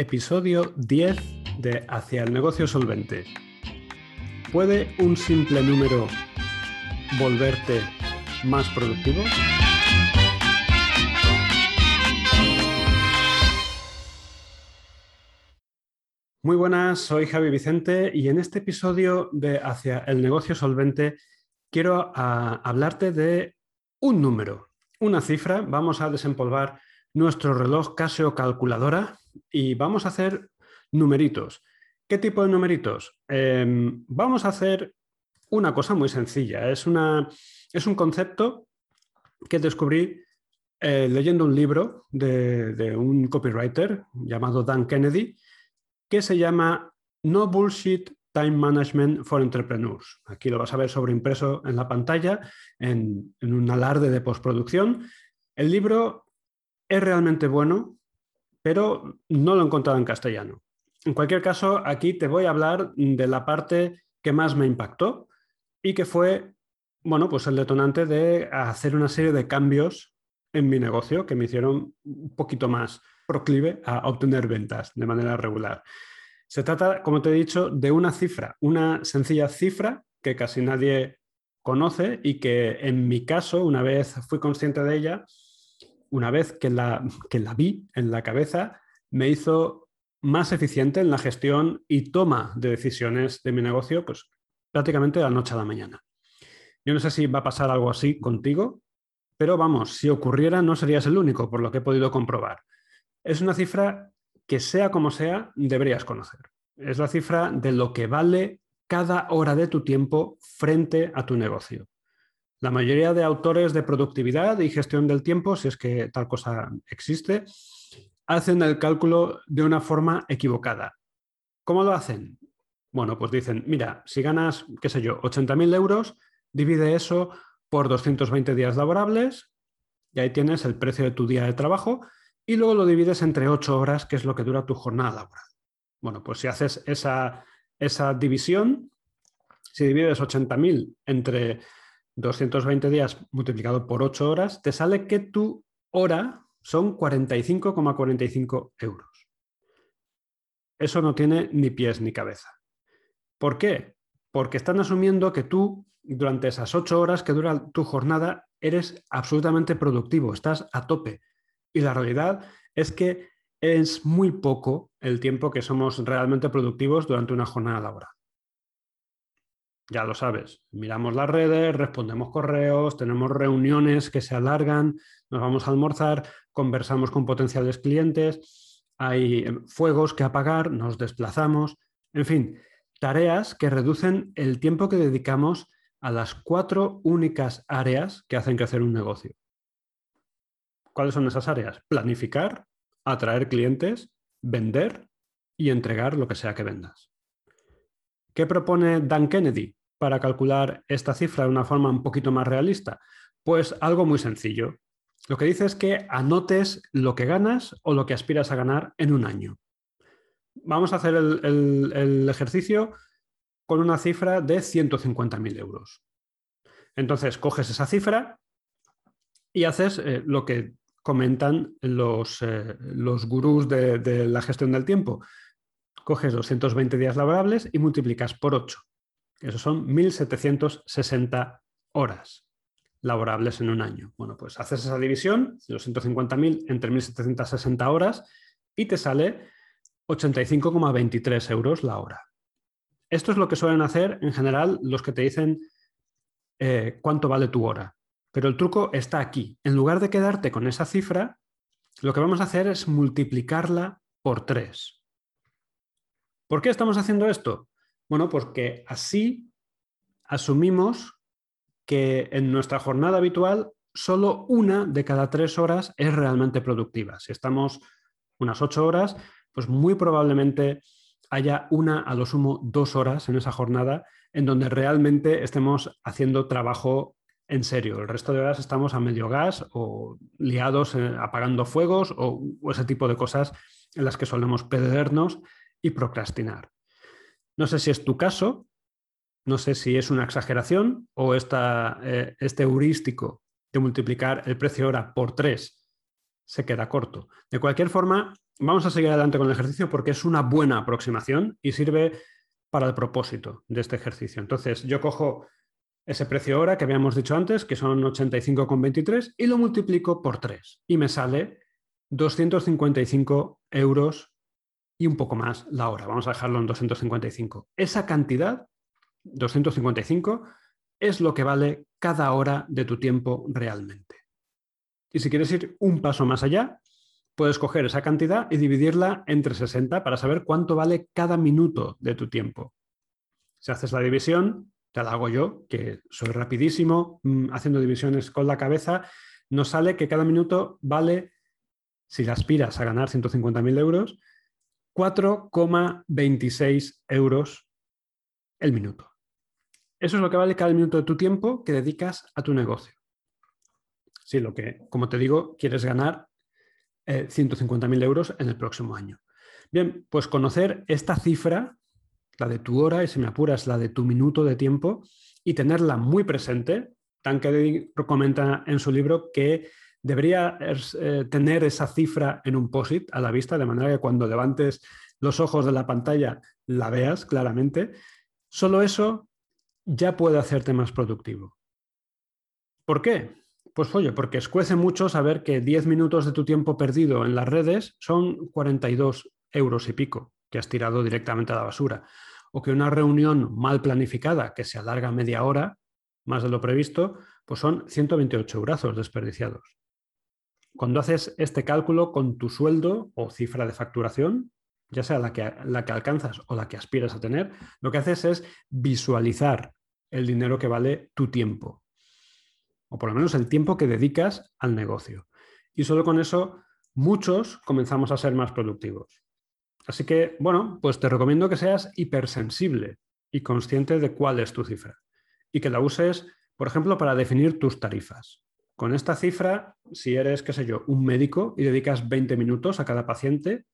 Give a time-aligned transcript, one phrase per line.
[0.00, 3.26] Episodio 10 de Hacia el negocio solvente.
[4.50, 6.08] ¿Puede un simple número
[7.18, 7.82] volverte
[8.44, 9.22] más productivo?
[16.44, 21.18] Muy buenas, soy Javi Vicente y en este episodio de Hacia el negocio solvente
[21.70, 23.54] quiero ah, hablarte de
[24.00, 25.60] un número, una cifra.
[25.60, 26.80] Vamos a desempolvar
[27.12, 29.19] nuestro reloj Casio calculadora
[29.50, 30.50] y vamos a hacer
[30.92, 31.62] numeritos.
[32.08, 33.14] ¿Qué tipo de numeritos?
[33.28, 34.94] Em, vamos a hacer
[35.50, 36.70] una cosa muy sencilla.
[36.70, 37.28] Es, una,
[37.72, 38.66] es un concepto
[39.48, 40.20] que descubrí
[40.80, 45.36] eh, leyendo un libro de, un copywriter llamado Dan Kennedy
[46.08, 46.92] que se llama
[47.22, 50.20] No Bullshit Time Management for Entrepreneurs.
[50.24, 52.40] Aquí lo vas a ver sobreimpreso en la pantalla
[52.78, 55.08] en, en un alarde de postproducción.
[55.54, 56.24] El libro
[56.88, 57.99] es realmente bueno,
[58.70, 60.62] pero no lo he encontrado en castellano.
[61.04, 65.26] En cualquier caso, aquí te voy a hablar de la parte que más me impactó
[65.82, 66.52] y que fue,
[67.02, 70.14] bueno, pues el detonante de hacer una serie de cambios
[70.52, 75.36] en mi negocio que me hicieron un poquito más proclive a obtener ventas de manera
[75.36, 75.82] regular.
[76.46, 81.18] Se trata, como te he dicho, de una cifra, una sencilla cifra que casi nadie
[81.60, 85.24] conoce y que en mi caso, una vez fui consciente de ella,
[86.10, 88.80] una vez que la, que la vi en la cabeza,
[89.10, 89.88] me hizo
[90.22, 94.28] más eficiente en la gestión y toma de decisiones de mi negocio, pues
[94.70, 96.02] prácticamente de la noche a la mañana.
[96.84, 98.82] Yo no sé si va a pasar algo así contigo,
[99.36, 102.60] pero vamos, si ocurriera no serías el único, por lo que he podido comprobar.
[103.24, 104.10] Es una cifra
[104.46, 106.40] que sea como sea, deberías conocer.
[106.76, 111.36] Es la cifra de lo que vale cada hora de tu tiempo frente a tu
[111.36, 111.86] negocio.
[112.60, 116.70] La mayoría de autores de productividad y gestión del tiempo, si es que tal cosa
[116.88, 117.44] existe,
[118.26, 120.94] hacen el cálculo de una forma equivocada.
[121.64, 122.38] ¿Cómo lo hacen?
[122.92, 126.16] Bueno, pues dicen, mira, si ganas, qué sé yo, 80.000 euros,
[126.52, 127.30] divide eso
[127.70, 129.50] por 220 días laborables
[130.12, 132.06] y ahí tienes el precio de tu día de trabajo
[132.44, 135.44] y luego lo divides entre 8 horas, que es lo que dura tu jornada laboral.
[136.02, 137.44] Bueno, pues si haces esa,
[137.78, 138.90] esa división,
[139.62, 141.60] si divides 80.000 entre
[142.16, 149.28] 220 días multiplicado por 8 horas, te sale que tu hora son 45,45 euros.
[150.78, 152.48] Eso no tiene ni pies ni cabeza.
[153.38, 153.96] ¿Por qué?
[154.30, 159.76] Porque están asumiendo que tú, durante esas 8 horas que dura tu jornada, eres absolutamente
[159.76, 161.20] productivo, estás a tope.
[161.72, 163.28] Y la realidad es que
[163.60, 168.10] es muy poco el tiempo que somos realmente productivos durante una jornada laboral
[169.90, 174.98] ya lo sabes, miramos las redes, respondemos correos, tenemos reuniones que se alargan,
[175.30, 181.76] nos vamos a almorzar, conversamos con potenciales clientes, hay eh, fuegos que apagar, nos desplazamos,
[182.12, 182.58] en fin,
[183.00, 185.66] tareas que reducen el tiempo que dedicamos
[186.00, 189.32] a las cuatro únicas áreas que hacen crecer un negocio.
[190.92, 191.82] ¿Cuáles son esas áreas?
[191.88, 192.66] Planificar,
[193.04, 195.08] atraer clientes, vender
[195.56, 197.10] y entregar lo que sea que vendas.
[198.34, 199.74] ¿Qué propone Dan Kennedy?
[200.00, 202.98] Para calcular esta cifra de una forma un poquito más realista?
[203.44, 204.76] Pues algo muy sencillo.
[205.28, 208.94] Lo que dice es que anotes lo que ganas o lo que aspiras a ganar
[208.96, 209.58] en un año.
[210.54, 212.94] Vamos a hacer el, ejercicio
[213.66, 216.02] con una cifra de 150.000 euros.
[216.96, 218.40] Entonces, coges esa cifra
[219.52, 220.72] y haces eh, lo que
[221.02, 225.22] comentan los, eh, los gurús de, de la gestión del tiempo.
[226.04, 228.78] Coges 220 días laborables y multiplicas por 8.
[229.40, 231.60] Eso son 1.760
[231.92, 232.46] horas
[233.02, 234.12] laborables en un año.
[234.16, 238.24] Bueno, pues haces esa división, los 150.000 entre 1.760 horas,
[238.76, 239.48] y te sale
[240.08, 242.20] 85,23 euros la hora.
[243.08, 245.60] Esto es lo que suelen hacer en general los que te dicen
[246.58, 247.96] eh, cuánto vale tu hora.
[248.32, 249.58] Pero el truco está aquí.
[249.64, 251.38] En lugar de quedarte con esa cifra,
[252.02, 255.02] lo que vamos a hacer es multiplicarla por 3.
[256.46, 257.69] ¿Por qué estamos haciendo esto?
[258.10, 259.52] Bueno, porque así
[260.24, 261.14] asumimos
[261.86, 267.20] que en nuestra jornada habitual solo una de cada tres horas es realmente productiva.
[267.20, 267.78] Si estamos
[268.40, 269.16] unas ocho horas,
[269.52, 270.82] pues muy probablemente
[271.30, 276.48] haya una a lo sumo dos horas en esa jornada en donde realmente estemos haciendo
[276.48, 277.14] trabajo
[277.46, 278.00] en serio.
[278.00, 282.42] El resto de horas estamos a medio gas o liados eh, apagando fuegos o
[282.72, 283.52] ese tipo de cosas
[283.94, 285.38] en las que solemos perdernos
[285.80, 286.72] y procrastinar.
[287.56, 288.66] No sé si es tu caso,
[289.44, 293.42] no sé si es una exageración o eh, este heurístico
[293.72, 295.86] de multiplicar el precio hora por tres
[296.44, 297.28] se queda corto.
[297.50, 301.58] De cualquier forma, vamos a seguir adelante con el ejercicio porque es una buena aproximación
[301.62, 302.18] y sirve
[302.70, 304.42] para el propósito de este ejercicio.
[304.42, 305.46] Entonces, yo cojo
[306.06, 310.82] ese precio hora que habíamos dicho antes, que son 85,23, y lo multiplico por 3
[310.88, 311.60] y me sale
[312.10, 314.32] 255 euros
[315.00, 316.06] y un poco más la hora.
[316.06, 317.68] Vamos a dejarlo en 255.
[317.74, 318.66] Esa cantidad,
[319.24, 320.44] 255,
[321.00, 324.16] es lo que vale cada hora de tu tiempo realmente.
[325.10, 326.80] Y si quieres ir un paso más allá,
[327.34, 332.14] puedes coger esa cantidad y dividirla entre 60 para saber cuánto vale cada minuto de
[332.14, 332.74] tu tiempo.
[333.58, 338.46] Si haces la división, te la hago yo, que soy rapidísimo mm, haciendo divisiones con
[338.46, 339.08] la cabeza,
[339.48, 341.32] nos sale que cada minuto vale,
[342.06, 344.18] si aspiras a ganar 150.000 euros,
[345.00, 347.66] 4,26 euros
[348.58, 349.10] el minuto.
[349.98, 352.92] Eso es lo que vale cada minuto de tu tiempo que dedicas a tu negocio.
[354.22, 356.26] Si lo que, como te digo, quieres ganar
[357.06, 359.18] 150.000 eh, euros en el próximo año.
[359.72, 361.78] Bien, pues conocer esta cifra
[362.38, 365.02] la de tu hora y si me apuras, la de tu minuto de tiempo
[365.42, 366.92] y tenerla muy presente.
[367.22, 369.70] Tankedi comenta en su libro que
[370.02, 374.26] debería eh, tener esa cifra en un POSIT a la vista, de manera que cuando
[374.26, 374.80] levantes
[375.20, 377.92] los ojos de la pantalla la veas claramente.
[378.48, 379.28] Solo eso
[379.84, 381.56] ya puede hacerte más productivo.
[382.84, 383.40] ¿Por qué?
[383.74, 387.48] Pues oye, porque escuece mucho saber que 10 minutos de tu tiempo perdido en las
[387.48, 392.04] redes son 42 euros y pico que has tirado directamente a la basura
[392.52, 395.78] o que una reunión mal planificada que se alarga media hora,
[396.24, 399.79] más de lo previsto, pues son 128 brazos desperdiciados.
[400.76, 404.52] Cuando haces este cálculo con tu sueldo o cifra de facturación,
[404.90, 407.98] ya sea la que, la que alcanzas o la que aspiras a tener, lo que
[407.98, 409.72] haces es visualizar
[410.10, 411.82] el dinero que vale tu tiempo,
[412.88, 415.28] o por lo menos el tiempo que dedicas al negocio.
[415.74, 416.62] Y solo con eso
[416.94, 419.22] muchos comenzamos a ser más productivos.
[419.86, 422.98] Así que, bueno, pues te recomiendo que seas hipersensible
[423.30, 424.98] y consciente de cuál es tu cifra
[425.52, 426.26] y que la uses,
[426.56, 428.42] por ejemplo, para definir tus tarifas.
[428.80, 432.86] Con esta cifra, si eres, qué sé yo, un médico y dedicas 20 minutos a
[432.86, 433.66] cada paciente,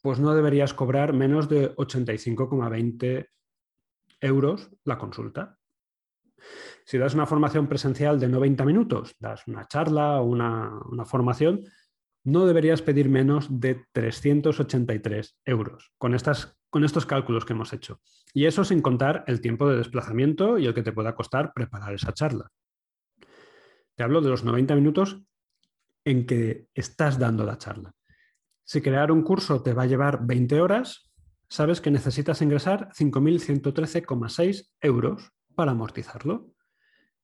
[0.00, 3.30] pues no deberías cobrar menos de 85,20
[4.20, 5.58] euros la consulta.
[6.84, 11.64] Si das una formación presencial de 90 minutos, das una charla o una, formación,
[12.22, 18.00] no deberías pedir menos de 383 euros con, estas, con estos cálculos que hemos hecho.
[18.32, 21.92] Y eso sin contar el tiempo de desplazamiento y el que te pueda costar preparar
[21.92, 22.52] esa charla.
[23.96, 25.22] Te hablo de los 90 minutos
[26.04, 27.94] en que estás dando la charla.
[28.64, 31.10] Si crear un curso te va a llevar 20 horas,
[31.48, 36.50] sabes que necesitas ingresar 5.113,6 euros para amortizarlo.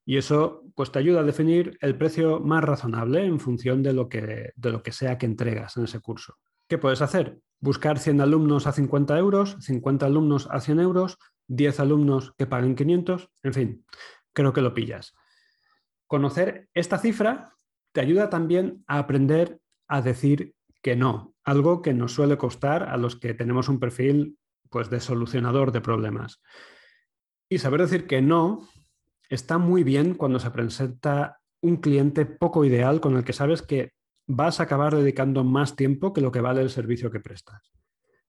[0.05, 4.08] Y eso pues, te ayuda a definir el precio más razonable en función de lo,
[4.08, 6.37] que, de lo que sea que entregas en ese curso.
[6.69, 7.38] ¿Qué puedes hacer?
[7.58, 11.19] Buscar 100 alumnos a 50 euros, 50 alumnos a 100 euros,
[11.49, 13.84] 10 alumnos que paguen 500, en fin,
[14.32, 15.14] creo que lo pillas.
[16.11, 17.55] Conocer esta cifra
[17.93, 22.97] te ayuda también a aprender a decir que no, algo que nos suele costar a
[22.97, 24.37] los que tenemos un perfil
[24.71, 26.43] pues, de solucionador de problemas.
[27.49, 28.69] Y saber decir que no
[29.29, 33.93] está muy bien cuando se presenta un cliente poco ideal con el que sabes que
[34.27, 37.71] vas a acabar dedicando más tiempo que lo que vale el servicio que prestas.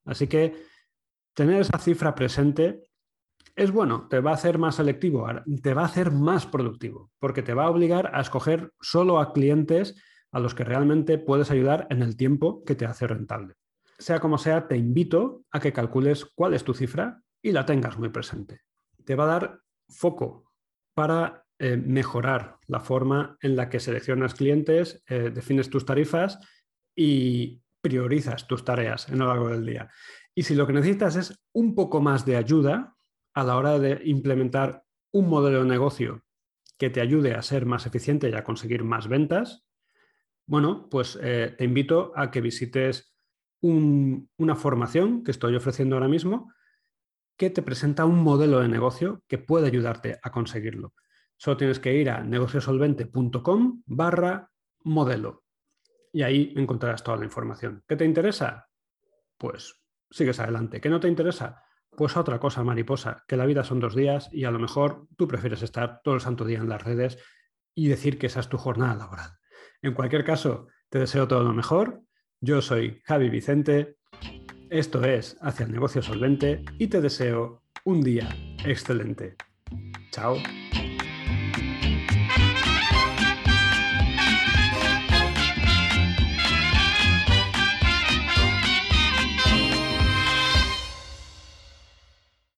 [0.05, 0.53] Así que
[1.33, 2.90] tener esa cifra presente
[3.55, 5.27] es bueno, te va a hacer más selectivo,
[5.61, 9.33] te va a hacer más productivo, porque te va a obligar a escoger solo a
[9.33, 9.95] clientes
[10.31, 13.55] a los que realmente puedes ayudar en el tiempo que te hace rentable.
[13.97, 17.97] Sea como sea, te invito a que calcules cuál es tu cifra y la tengas
[17.97, 18.61] muy presente.
[19.05, 20.51] Te va a dar foco
[20.93, 26.39] para eh, mejorar la forma en la que seleccionas clientes, eh, defines tus tarifas
[26.95, 29.89] y priorizas tus tareas en lo largo del día.
[30.33, 32.95] Y si lo que necesitas es un poco más de ayuda
[33.33, 36.23] a la hora de implementar un modelo de negocio
[36.77, 39.65] que te ayude a ser más eficiente y a conseguir más ventas,
[40.47, 43.13] bueno, pues eh, te invito a que visites
[43.61, 46.51] una formación que estoy ofreciendo ahora mismo
[47.37, 50.93] que te presenta un modelo de negocio que puede ayudarte a conseguirlo.
[51.37, 54.51] Solo tienes que ir a negociosolvente.com barra
[54.83, 55.43] modelo
[56.13, 57.83] y ahí encontrarás toda la información.
[57.87, 58.67] ¿Qué te interesa?
[59.37, 59.75] Pues
[60.09, 60.81] sigues adelante.
[60.81, 61.63] ¿Qué no te interesa?
[61.95, 65.27] Pues otra cosa, mariposa, que la vida son dos días y a lo mejor tú
[65.27, 67.17] prefieres estar todo el santo día en las redes
[67.75, 69.31] y decir que esa es tu jornada laboral.
[69.81, 72.01] En cualquier caso, te deseo todo lo mejor.
[72.39, 73.97] Yo soy Javi Vicente
[74.71, 78.29] esto es Hacia el negocio solvente y te deseo un día
[78.63, 79.35] excelente.
[80.11, 80.37] Chao.